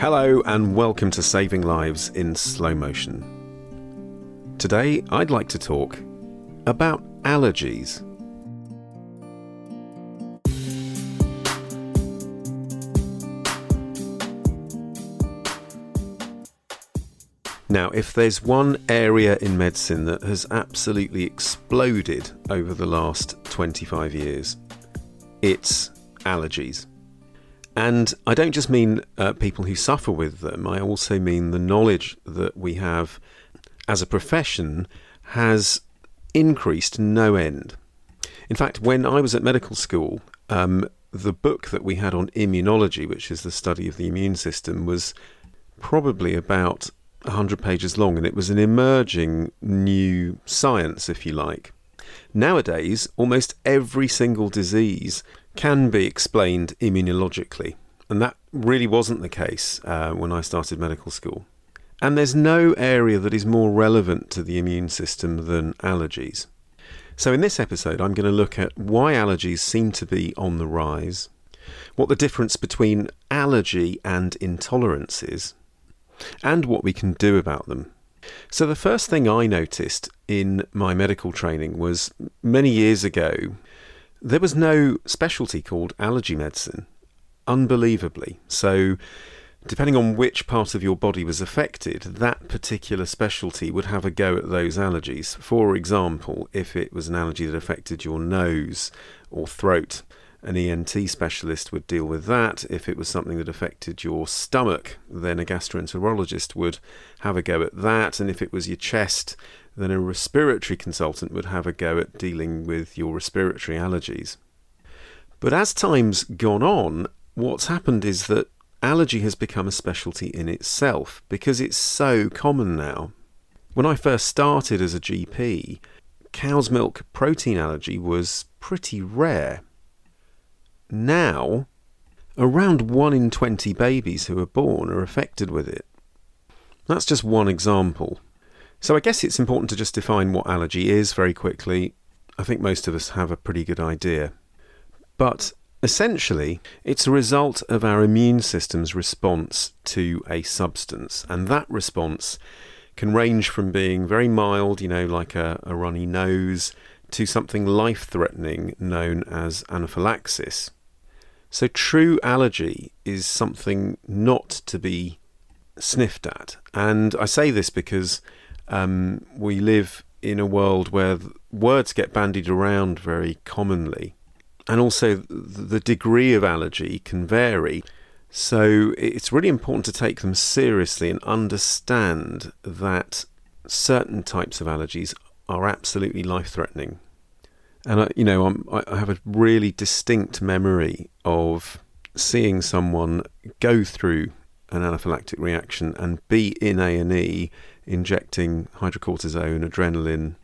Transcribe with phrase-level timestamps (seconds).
[0.00, 4.56] Hello, and welcome to Saving Lives in Slow Motion.
[4.56, 5.98] Today, I'd like to talk
[6.66, 8.00] about allergies.
[17.68, 24.14] Now, if there's one area in medicine that has absolutely exploded over the last 25
[24.14, 24.56] years,
[25.42, 25.90] it's
[26.20, 26.86] allergies.
[27.76, 31.58] And I don't just mean uh, people who suffer with them, I also mean the
[31.58, 33.20] knowledge that we have
[33.88, 34.88] as a profession
[35.22, 35.80] has
[36.34, 37.76] increased no end.
[38.48, 42.28] In fact, when I was at medical school, um, the book that we had on
[42.30, 45.14] immunology, which is the study of the immune system, was
[45.80, 46.90] probably about
[47.22, 51.72] 100 pages long, and it was an emerging new science, if you like.
[52.34, 55.22] Nowadays, almost every single disease
[55.60, 57.74] can be explained immunologically,
[58.08, 61.44] and that really wasn't the case uh, when I started medical school.
[62.00, 66.46] And there's no area that is more relevant to the immune system than allergies.
[67.14, 70.56] So, in this episode, I'm going to look at why allergies seem to be on
[70.56, 71.28] the rise,
[71.94, 75.52] what the difference between allergy and intolerance is,
[76.42, 77.92] and what we can do about them.
[78.50, 83.56] So, the first thing I noticed in my medical training was many years ago,
[84.22, 86.86] there was no specialty called allergy medicine,
[87.46, 88.38] unbelievably.
[88.48, 88.96] So,
[89.66, 94.10] depending on which part of your body was affected, that particular specialty would have a
[94.10, 95.36] go at those allergies.
[95.36, 98.90] For example, if it was an allergy that affected your nose
[99.30, 100.02] or throat,
[100.42, 102.64] an ENT specialist would deal with that.
[102.70, 106.78] If it was something that affected your stomach, then a gastroenterologist would
[107.20, 108.20] have a go at that.
[108.20, 109.36] And if it was your chest,
[109.76, 114.36] then a respiratory consultant would have a go at dealing with your respiratory allergies.
[115.40, 118.48] But as time's gone on, what's happened is that
[118.82, 123.12] allergy has become a specialty in itself because it's so common now.
[123.74, 125.80] When I first started as a GP,
[126.32, 129.60] cow's milk protein allergy was pretty rare.
[130.90, 131.66] Now,
[132.36, 135.86] around 1 in 20 babies who are born are affected with it.
[136.86, 138.20] That's just one example.
[138.80, 141.94] So I guess it's important to just define what allergy is very quickly.
[142.38, 144.32] I think most of us have a pretty good idea.
[145.18, 145.52] But
[145.82, 152.38] essentially, it's a result of our immune system's response to a substance, and that response
[152.96, 156.72] can range from being very mild, you know, like a, a runny nose,
[157.10, 160.70] to something life threatening known as anaphylaxis.
[161.50, 165.18] So, true allergy is something not to be
[165.78, 166.56] sniffed at.
[166.72, 168.20] And I say this because
[168.68, 171.18] um, we live in a world where
[171.50, 174.14] words get bandied around very commonly.
[174.68, 177.82] And also, the degree of allergy can vary.
[178.30, 183.24] So, it's really important to take them seriously and understand that
[183.66, 185.14] certain types of allergies
[185.48, 187.00] are absolutely life threatening.
[187.86, 191.78] And I, you know, I'm, I have a really distinct memory of
[192.14, 193.22] seeing someone
[193.60, 194.32] go through
[194.70, 197.50] an anaphylactic reaction and be in A and E,
[197.86, 200.36] injecting hydrocortisone, adrenaline,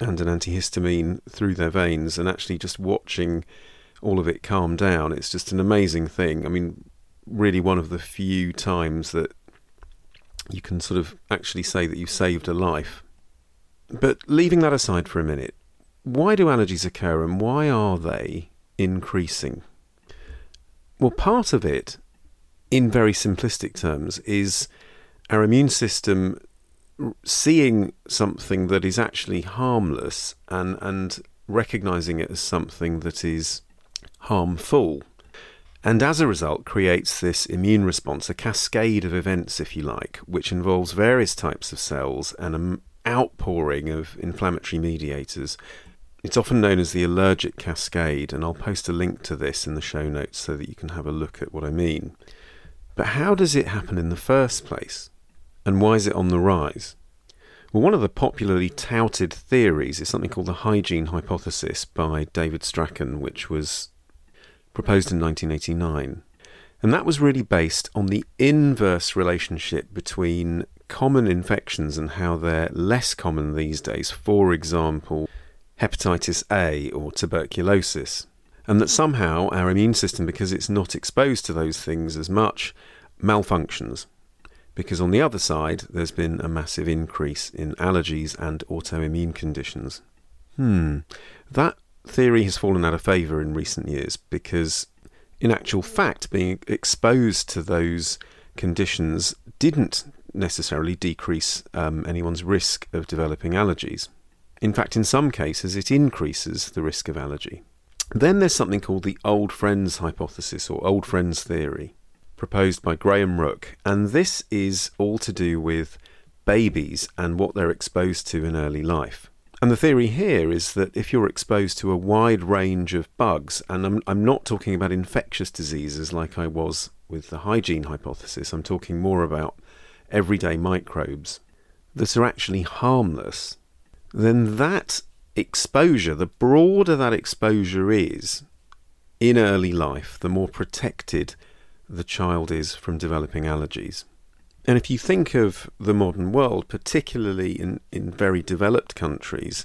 [0.00, 3.44] and an antihistamine through their veins, and actually just watching
[4.02, 5.12] all of it calm down.
[5.12, 6.44] It's just an amazing thing.
[6.44, 6.84] I mean,
[7.26, 9.32] really one of the few times that
[10.50, 13.02] you can sort of actually say that you've saved a life.
[13.88, 15.54] But leaving that aside for a minute,
[16.02, 19.62] why do allergies occur and why are they increasing?
[20.98, 21.98] Well, part of it,
[22.70, 24.68] in very simplistic terms, is
[25.28, 26.40] our immune system
[27.24, 33.62] seeing something that is actually harmless and, and recognizing it as something that is
[34.20, 35.02] harmful.
[35.82, 40.18] And as a result, creates this immune response, a cascade of events, if you like,
[40.26, 45.56] which involves various types of cells and an outpouring of inflammatory mediators.
[46.22, 49.74] It's often known as the allergic cascade, and I'll post a link to this in
[49.74, 52.14] the show notes so that you can have a look at what I mean.
[52.94, 55.08] But how does it happen in the first place?
[55.64, 56.96] And why is it on the rise?
[57.72, 62.64] Well, one of the popularly touted theories is something called the hygiene hypothesis by David
[62.64, 63.88] Strachan, which was
[64.74, 66.22] proposed in 1989.
[66.82, 72.70] And that was really based on the inverse relationship between common infections and how they're
[72.72, 74.10] less common these days.
[74.10, 75.28] For example,
[75.80, 78.26] hepatitis A or tuberculosis.
[78.66, 82.74] And that somehow our immune system, because it's not exposed to those things as much,
[83.20, 84.06] malfunctions
[84.74, 90.00] because on the other side, there's been a massive increase in allergies and autoimmune conditions.
[90.56, 91.00] Hmm,
[91.50, 94.86] that theory has fallen out of favour in recent years because,
[95.38, 98.18] in actual fact, being exposed to those
[98.56, 104.08] conditions didn't necessarily decrease um, anyone's risk of developing allergies.
[104.60, 107.62] In fact, in some cases, it increases the risk of allergy.
[108.14, 111.94] Then there's something called the old friends hypothesis or old friends theory
[112.36, 115.98] proposed by Graham Rooke, and this is all to do with
[116.46, 119.30] babies and what they're exposed to in early life.
[119.60, 123.62] And the theory here is that if you're exposed to a wide range of bugs,
[123.68, 128.54] and I'm, I'm not talking about infectious diseases like I was with the hygiene hypothesis,
[128.54, 129.58] I'm talking more about
[130.10, 131.40] everyday microbes
[131.94, 133.58] that are actually harmless,
[134.12, 135.02] then that
[135.36, 138.42] exposure, the broader that exposure is
[139.18, 141.34] in early life, the more protected
[141.88, 144.04] the child is from developing allergies.
[144.64, 149.64] And if you think of the modern world, particularly in, in very developed countries,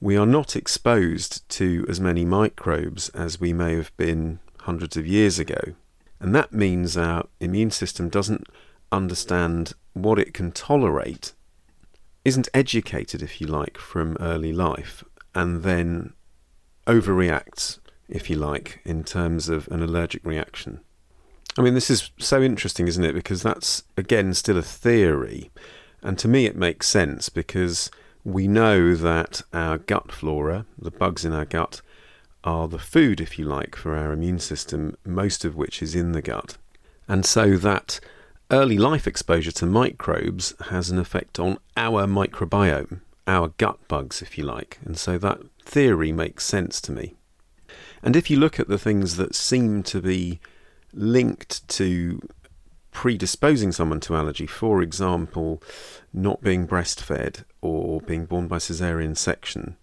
[0.00, 5.06] we are not exposed to as many microbes as we may have been hundreds of
[5.06, 5.74] years ago.
[6.20, 8.46] And that means our immune system doesn't
[8.92, 11.32] understand what it can tolerate,
[12.26, 16.12] isn't educated, if you like, from early life, and then
[16.88, 17.78] overreacts,
[18.08, 20.80] if you like, in terms of an allergic reaction.
[21.56, 23.12] I mean, this is so interesting, isn't it?
[23.12, 25.52] Because that's, again, still a theory.
[26.02, 27.92] And to me, it makes sense because
[28.24, 31.80] we know that our gut flora, the bugs in our gut,
[32.42, 36.10] are the food, if you like, for our immune system, most of which is in
[36.10, 36.58] the gut.
[37.06, 38.00] And so that
[38.50, 44.38] early life exposure to microbes has an effect on our microbiome, our gut bugs, if
[44.38, 44.78] you like.
[44.84, 47.14] And so that theory makes sense to me.
[48.02, 50.38] And if you look at the things that seem to be
[50.92, 52.20] linked to
[52.92, 55.62] predisposing someone to allergy, for example,
[56.12, 59.76] not being breastfed or being born by caesarean section,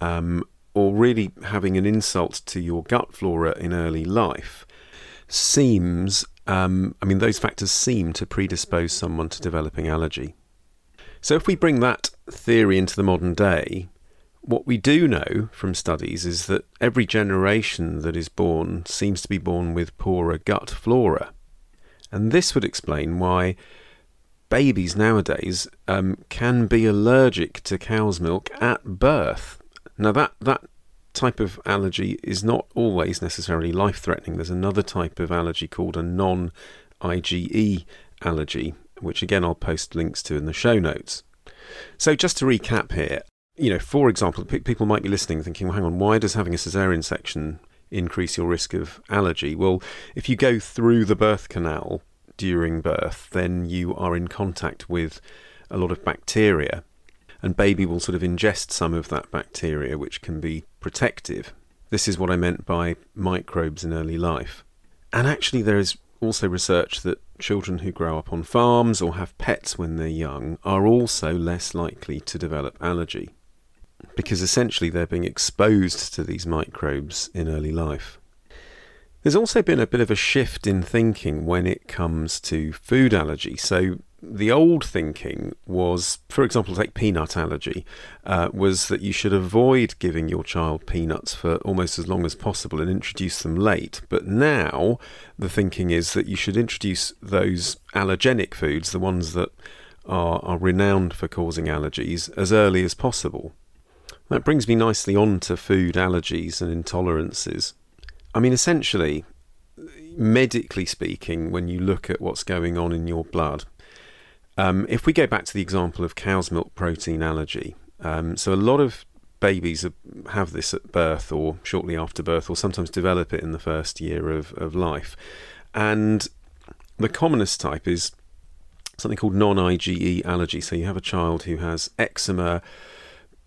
[0.00, 4.66] um, or really having an insult to your gut flora in early life,
[5.28, 10.34] seems, um, I mean, those factors seem to predispose someone to developing allergy.
[11.20, 13.88] So if we bring that theory into the modern day,
[14.42, 19.28] what we do know from studies is that every generation that is born seems to
[19.28, 21.32] be born with poorer gut flora.
[22.12, 23.56] And this would explain why
[24.48, 29.60] babies nowadays um, can be allergic to cow's milk at birth.
[29.98, 30.62] Now, that, that
[31.16, 34.36] type of allergy is not always necessarily life threatening.
[34.36, 36.52] There's another type of allergy called a non
[37.00, 37.84] IgE
[38.22, 41.24] allergy, which again I'll post links to in the show notes.
[41.98, 43.22] So, just to recap here,
[43.56, 46.34] you know, for example, p- people might be listening thinking, well, hang on, why does
[46.34, 47.58] having a cesarean section
[47.90, 49.54] increase your risk of allergy?
[49.54, 49.82] Well,
[50.14, 52.02] if you go through the birth canal
[52.36, 55.20] during birth, then you are in contact with
[55.70, 56.84] a lot of bacteria,
[57.46, 61.54] and baby will sort of ingest some of that bacteria, which can be protective.
[61.90, 64.64] This is what I meant by microbes in early life.
[65.12, 69.38] And actually, there is also research that children who grow up on farms or have
[69.38, 73.30] pets when they're young are also less likely to develop allergy
[74.16, 78.18] because essentially they're being exposed to these microbes in early life.
[79.22, 83.14] There's also been a bit of a shift in thinking when it comes to food
[83.14, 83.56] allergy.
[83.56, 87.84] So, the old thinking was, for example, take peanut allergy,
[88.24, 92.34] uh, was that you should avoid giving your child peanuts for almost as long as
[92.34, 94.00] possible and introduce them late.
[94.08, 94.98] But now
[95.38, 99.50] the thinking is that you should introduce those allergenic foods, the ones that
[100.06, 103.52] are, are renowned for causing allergies, as early as possible.
[104.28, 107.74] That brings me nicely on to food allergies and intolerances.
[108.34, 109.24] I mean, essentially,
[110.16, 113.64] medically speaking, when you look at what's going on in your blood,
[114.58, 118.52] Um, if we go back to the example of cow's milk protein allergy, um, so
[118.52, 119.04] a lot of
[119.40, 119.86] babies
[120.30, 124.00] have this at birth or shortly after birth, or sometimes develop it in the first
[124.00, 125.16] year of, of life.
[125.74, 126.26] And
[126.96, 128.12] the commonest type is
[128.96, 130.60] something called non IgE allergy.
[130.60, 132.62] So you have a child who has eczema,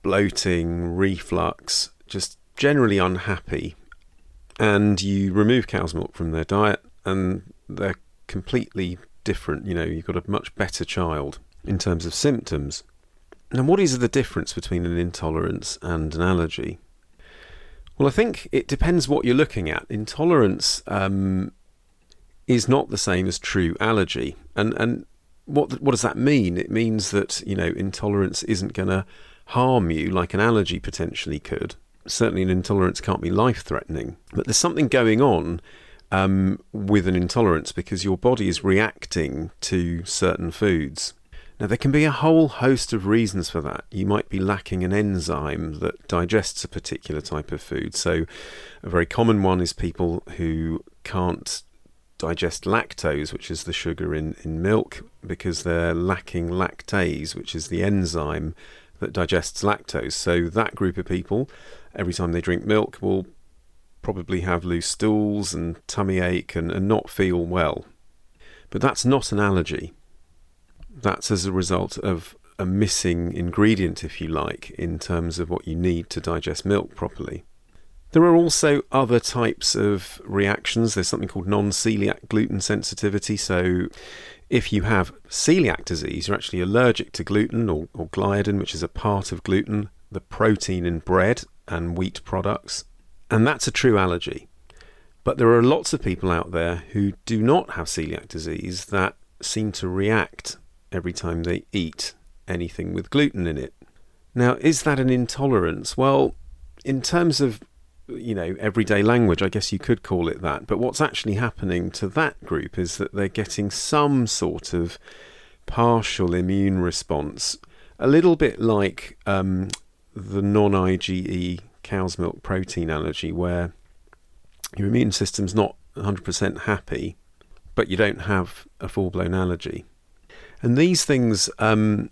[0.03, 3.75] bloating, reflux, just generally unhappy,
[4.59, 7.95] and you remove cow's milk from their diet, and they're
[8.27, 9.65] completely different.
[9.65, 12.83] You know, you've got a much better child in terms of symptoms.
[13.51, 16.79] Now, what is the difference between an intolerance and an allergy?
[17.97, 19.85] Well, I think it depends what you're looking at.
[19.89, 21.51] Intolerance um,
[22.47, 25.05] is not the same as true allergy, and and
[25.45, 26.57] what what does that mean?
[26.57, 29.05] It means that you know intolerance isn't going to
[29.47, 31.75] harm you like an allergy potentially could.
[32.07, 35.59] Certainly, an intolerance can't be life threatening, but there's something going on
[36.11, 41.13] um, with an intolerance because your body is reacting to certain foods.
[41.59, 43.83] Now, there can be a whole host of reasons for that.
[43.91, 47.95] You might be lacking an enzyme that digests a particular type of food.
[47.95, 48.25] So,
[48.81, 51.61] a very common one is people who can't
[52.17, 57.67] digest lactose, which is the sugar in, in milk, because they're lacking lactase, which is
[57.67, 58.55] the enzyme
[58.99, 60.13] that digests lactose.
[60.13, 61.49] So, that group of people,
[61.93, 63.25] every time they drink milk, will
[64.01, 67.85] probably have loose stools and tummy ache and, and not feel well.
[68.69, 69.93] But that's not an allergy
[71.01, 75.67] that's as a result of a missing ingredient, if you like, in terms of what
[75.67, 77.43] you need to digest milk properly.
[78.11, 80.93] There are also other types of reactions.
[80.93, 83.37] There's something called non celiac gluten sensitivity.
[83.37, 83.87] So,
[84.49, 88.81] if you have celiac disease, you're actually allergic to gluten or, or gliadin, which is
[88.81, 92.85] a part of gluten, the protein in bread and wheat products.
[93.31, 94.47] And that's a true allergy.
[95.23, 99.15] But there are lots of people out there who do not have celiac disease that
[99.41, 100.57] seem to react
[100.91, 102.13] every time they eat
[102.47, 103.73] anything with gluten in it.
[104.33, 105.97] Now, is that an intolerance?
[105.97, 106.35] Well,
[106.85, 107.59] in terms of
[108.07, 110.65] you know everyday language, I guess you could call it that.
[110.65, 114.97] But what's actually happening to that group is that they're getting some sort of
[115.65, 117.57] partial immune response,
[117.99, 119.67] a little bit like um,
[120.15, 123.73] the non-IgE cow's milk protein allergy, where
[124.77, 127.17] your immune system's not 100% happy,
[127.75, 129.85] but you don't have a full-blown allergy.
[130.61, 132.09] And these things um,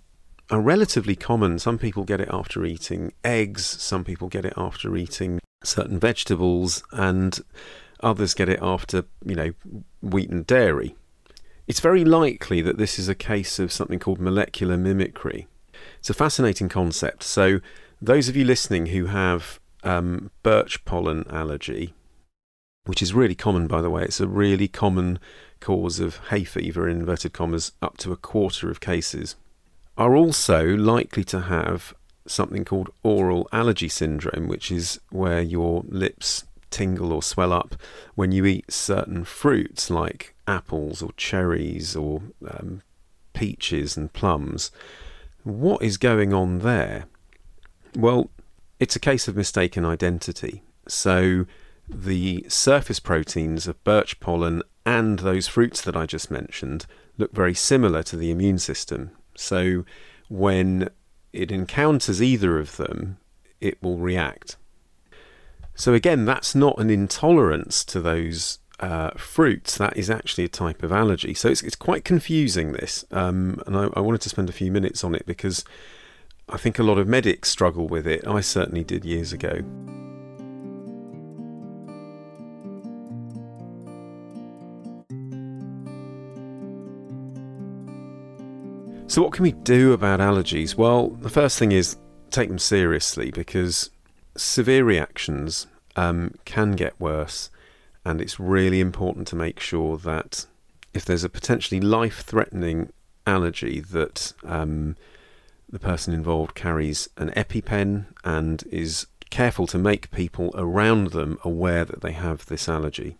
[0.49, 1.59] are relatively common.
[1.59, 6.83] Some people get it after eating eggs, some people get it after eating certain vegetables,
[6.91, 7.39] and
[8.01, 9.53] others get it after, you know,
[10.01, 10.95] wheat and dairy.
[11.67, 15.47] It's very likely that this is a case of something called molecular mimicry.
[15.99, 17.23] It's a fascinating concept.
[17.23, 17.59] So,
[18.01, 21.93] those of you listening who have um, birch pollen allergy,
[22.85, 25.19] which is really common, by the way, it's a really common
[25.59, 29.35] cause of hay fever, in inverted commas, up to a quarter of cases,
[29.97, 31.93] are also likely to have
[32.27, 37.75] something called oral allergy syndrome, which is where your lips tingle or swell up
[38.15, 42.81] when you eat certain fruits like apples or cherries or um,
[43.33, 44.71] peaches and plums.
[45.43, 47.05] What is going on there?
[47.97, 48.29] Well,
[48.79, 50.61] it's a case of mistaken identity.
[50.87, 51.47] So,
[51.89, 56.85] the surface proteins of birch pollen and those fruits that I just mentioned
[57.17, 59.11] look very similar to the immune system.
[59.35, 59.83] So
[60.29, 60.89] when
[61.33, 63.17] it encounters either of them,
[63.59, 64.57] it will react.
[65.73, 69.77] So again, that's not an intolerance to those uh, fruits.
[69.77, 71.33] That is actually a type of allergy.
[71.33, 74.71] So it's, it's quite confusing this, um, and I, I wanted to spend a few
[74.71, 75.63] minutes on it because
[76.49, 78.25] I think a lot of medics struggle with it.
[78.25, 79.59] I certainly did years ago.
[89.07, 90.75] So, what can we do about allergies?
[90.75, 91.97] Well, the first thing is
[92.29, 93.89] take them seriously because
[94.37, 97.49] severe reactions um, can get worse,
[98.05, 100.45] and it's really important to make sure that
[100.93, 102.93] if there's a potentially life threatening
[103.25, 104.95] allergy, that um,
[105.69, 111.83] the person involved carries an EpiPen and is careful to make people around them aware
[111.83, 113.17] that they have this allergy.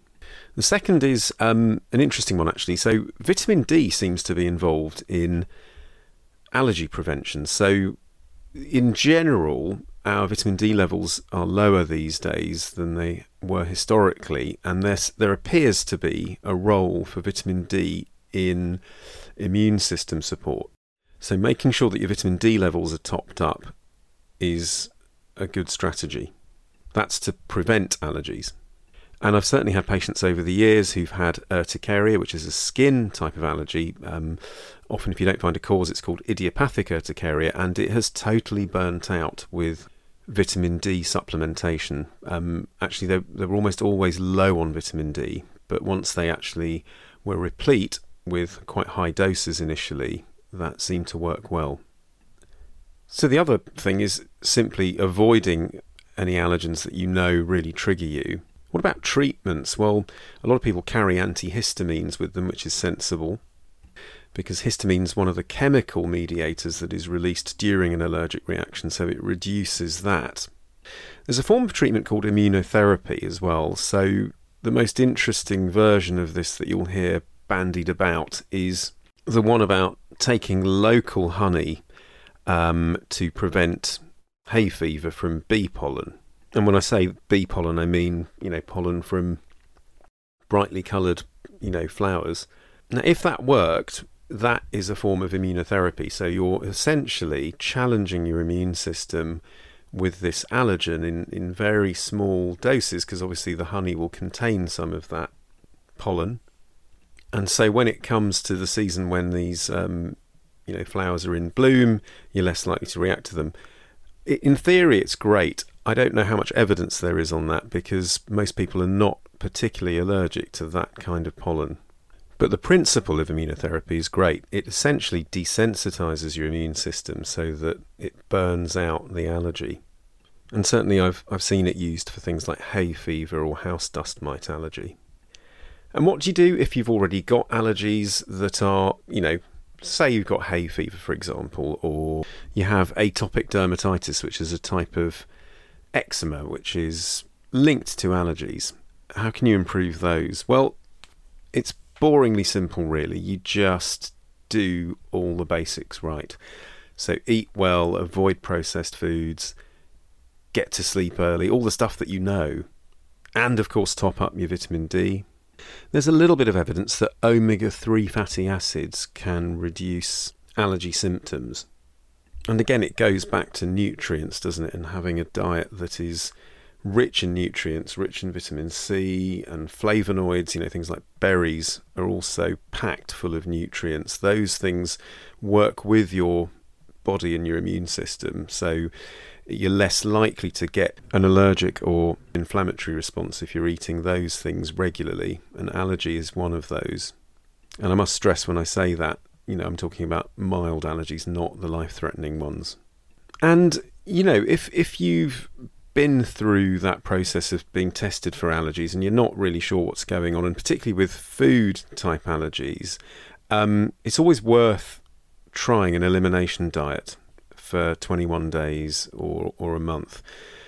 [0.56, 2.78] The second is um, an interesting one, actually.
[2.78, 5.46] So, vitamin D seems to be involved in
[6.54, 7.46] allergy prevention.
[7.46, 7.98] So,
[8.54, 14.82] in general, our vitamin D levels are lower these days than they were historically, and
[14.84, 18.80] there appears to be a role for vitamin D in
[19.36, 20.70] immune system support.
[21.20, 23.64] So, making sure that your vitamin D levels are topped up
[24.40, 24.90] is
[25.36, 26.34] a good strategy.
[26.94, 28.54] That's to prevent allergies.
[29.20, 33.10] And I've certainly had patients over the years who've had urticaria, which is a skin
[33.10, 33.96] type of allergy.
[34.04, 34.38] Um,
[34.90, 38.68] often, if you don't find a cause, it's called idiopathic urticaria, and it has totally
[38.68, 39.88] burnt out with
[40.28, 42.08] vitamin D supplementation.
[42.28, 46.86] Um, actually, they, they were almost always low on vitamin D, but once they actually
[47.24, 51.80] were replete with quite high doses initially, that seemed to work well.
[53.08, 55.80] So, the other thing is simply avoiding
[56.18, 58.42] any allergens that you know really trigger you.
[58.72, 59.78] What about treatments?
[59.78, 60.06] Well,
[60.44, 63.40] a lot of people carry antihistamines with them, which is sensible
[64.38, 68.92] because histamine is one of the chemical mediators that is released during an allergic reaction,
[68.92, 70.48] so it reduces that.
[71.26, 74.28] There's a form of treatment called immunotherapy as well, so
[74.62, 78.92] the most interesting version of this that you'll hear bandied about is
[79.26, 81.84] the one about taking local honey
[82.46, 84.00] um, to prevent
[84.50, 86.18] hay fever from bee pollen.
[86.54, 89.40] And when I say bee pollen, I mean, you know, pollen from
[90.50, 91.24] brightly coloured,
[91.60, 92.48] you know, flowers.
[92.90, 96.12] Now, if that worked, that is a form of immunotherapy.
[96.12, 99.42] So you're essentially challenging your immune system
[99.92, 104.94] with this allergen in, in very small doses, because obviously the honey will contain some
[104.94, 105.32] of that
[105.98, 106.40] pollen.
[107.34, 110.16] And so when it comes to the season when these um,
[110.66, 113.54] you know flowers are in bloom, you're less likely to react to them.
[114.26, 115.64] In theory, it's great.
[115.86, 119.20] I don't know how much evidence there is on that because most people are not
[119.40, 121.78] particularly allergic to that kind of pollen.
[122.38, 124.46] But the principle of immunotherapy is great.
[124.52, 129.82] It essentially desensitizes your immune system so that it burns out the allergy.
[130.52, 134.22] And certainly I've, I've seen it used for things like hay fever or house dust
[134.22, 134.98] mite allergy.
[135.94, 139.40] And what do you do if you've already got allergies that are, you know,
[139.82, 144.60] say you've got hay fever, for example, or you have atopic dermatitis, which is a
[144.60, 145.26] type of
[145.94, 148.74] eczema which is linked to allergies.
[149.16, 150.46] How can you improve those?
[150.48, 150.76] Well,
[151.54, 153.18] it's boringly simple, really.
[153.18, 154.14] You just
[154.50, 156.36] do all the basics right.
[156.96, 159.56] So, eat well, avoid processed foods,
[160.54, 162.64] get to sleep early, all the stuff that you know.
[163.36, 165.24] And, of course, top up your vitamin D.
[165.92, 171.66] There's a little bit of evidence that omega 3 fatty acids can reduce allergy symptoms.
[172.48, 174.74] And again, it goes back to nutrients, doesn't it?
[174.74, 176.32] And having a diet that is
[176.84, 182.08] rich in nutrients, rich in vitamin C and flavonoids, you know, things like berries are
[182.08, 184.18] also packed full of nutrients.
[184.18, 184.98] Those things
[185.42, 186.50] work with your
[187.04, 188.48] body and your immune system.
[188.50, 188.90] So
[189.48, 194.74] you're less likely to get an allergic or inflammatory response if you're eating those things
[194.74, 195.40] regularly.
[195.56, 197.14] An allergy is one of those.
[197.80, 201.26] And I must stress when I say that you know, I'm talking about mild allergies,
[201.26, 202.76] not the life-threatening ones.
[203.42, 205.50] And you know, if if you've
[205.94, 210.06] been through that process of being tested for allergies and you're not really sure what's
[210.06, 212.98] going on, and particularly with food type allergies,
[213.50, 215.02] um, it's always worth
[215.54, 217.16] trying an elimination diet
[217.68, 220.24] for 21 days or, or a month.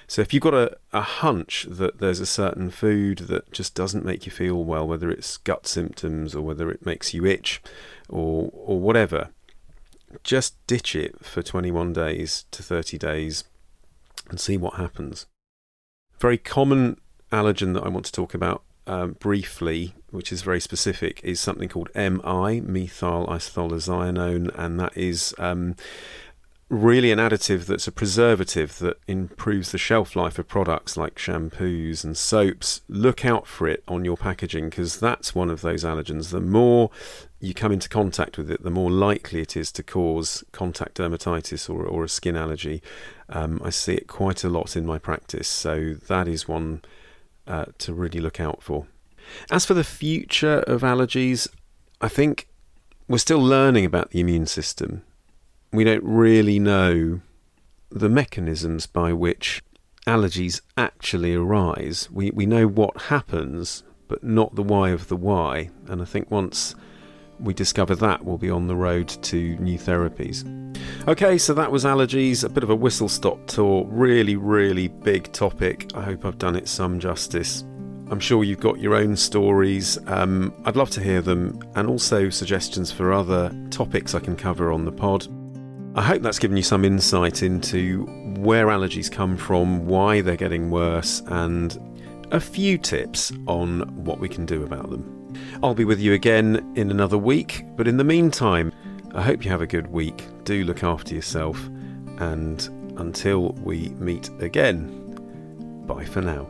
[0.08, 4.04] So if you've got a, a hunch that there's a certain food that just doesn't
[4.04, 7.62] make you feel well, whether it's gut symptoms or whether it makes you itch
[8.10, 9.30] or or whatever,
[10.24, 13.44] just ditch it for 21 days to 30 days
[14.30, 15.28] and see what happens.
[16.20, 17.00] Very common
[17.32, 21.70] allergen that I want to talk about um, briefly, which is very specific, is something
[21.70, 25.76] called MI, methyl isothiazolinone, and that is um,
[26.70, 32.04] really an additive that's a preservative that improves the shelf life of products like shampoos
[32.04, 32.82] and soaps.
[32.88, 36.30] Look out for it on your packaging because that's one of those allergens.
[36.30, 36.92] The more
[37.40, 41.70] you come into contact with it, the more likely it is to cause contact dermatitis
[41.70, 42.84] or, or a skin allergy.
[43.30, 46.84] Um, I see it quite a lot in my practice, so that is one
[47.48, 48.86] uh, to really look out for.
[49.50, 51.48] As for the future of allergies,
[52.00, 52.48] I think
[53.08, 55.04] we're still learning about the immune system
[55.72, 57.22] we don't really know
[57.92, 59.64] the mechanisms by which
[60.08, 62.10] allergies actually arise.
[62.12, 65.70] We, we know what happens, but not the why of the why.
[65.88, 66.76] And I think once
[67.40, 70.46] we discover that, we'll be on the road to new therapies.
[71.08, 75.32] Okay, so that was allergies, a bit of a whistle stop tour, really, really big
[75.32, 75.92] topic.
[75.96, 77.64] I hope I've done it some justice.
[78.12, 80.00] I'm sure you've got your own stories.
[80.08, 84.72] Um, I'd love to hear them and also suggestions for other topics I can cover
[84.72, 85.28] on the pod.
[86.00, 88.06] I hope that's given you some insight into
[88.40, 91.78] where allergies come from, why they're getting worse, and
[92.32, 95.36] a few tips on what we can do about them.
[95.62, 98.72] I'll be with you again in another week, but in the meantime,
[99.14, 100.26] I hope you have a good week.
[100.46, 101.62] Do look after yourself,
[102.20, 102.66] and
[102.98, 106.50] until we meet again, bye for now.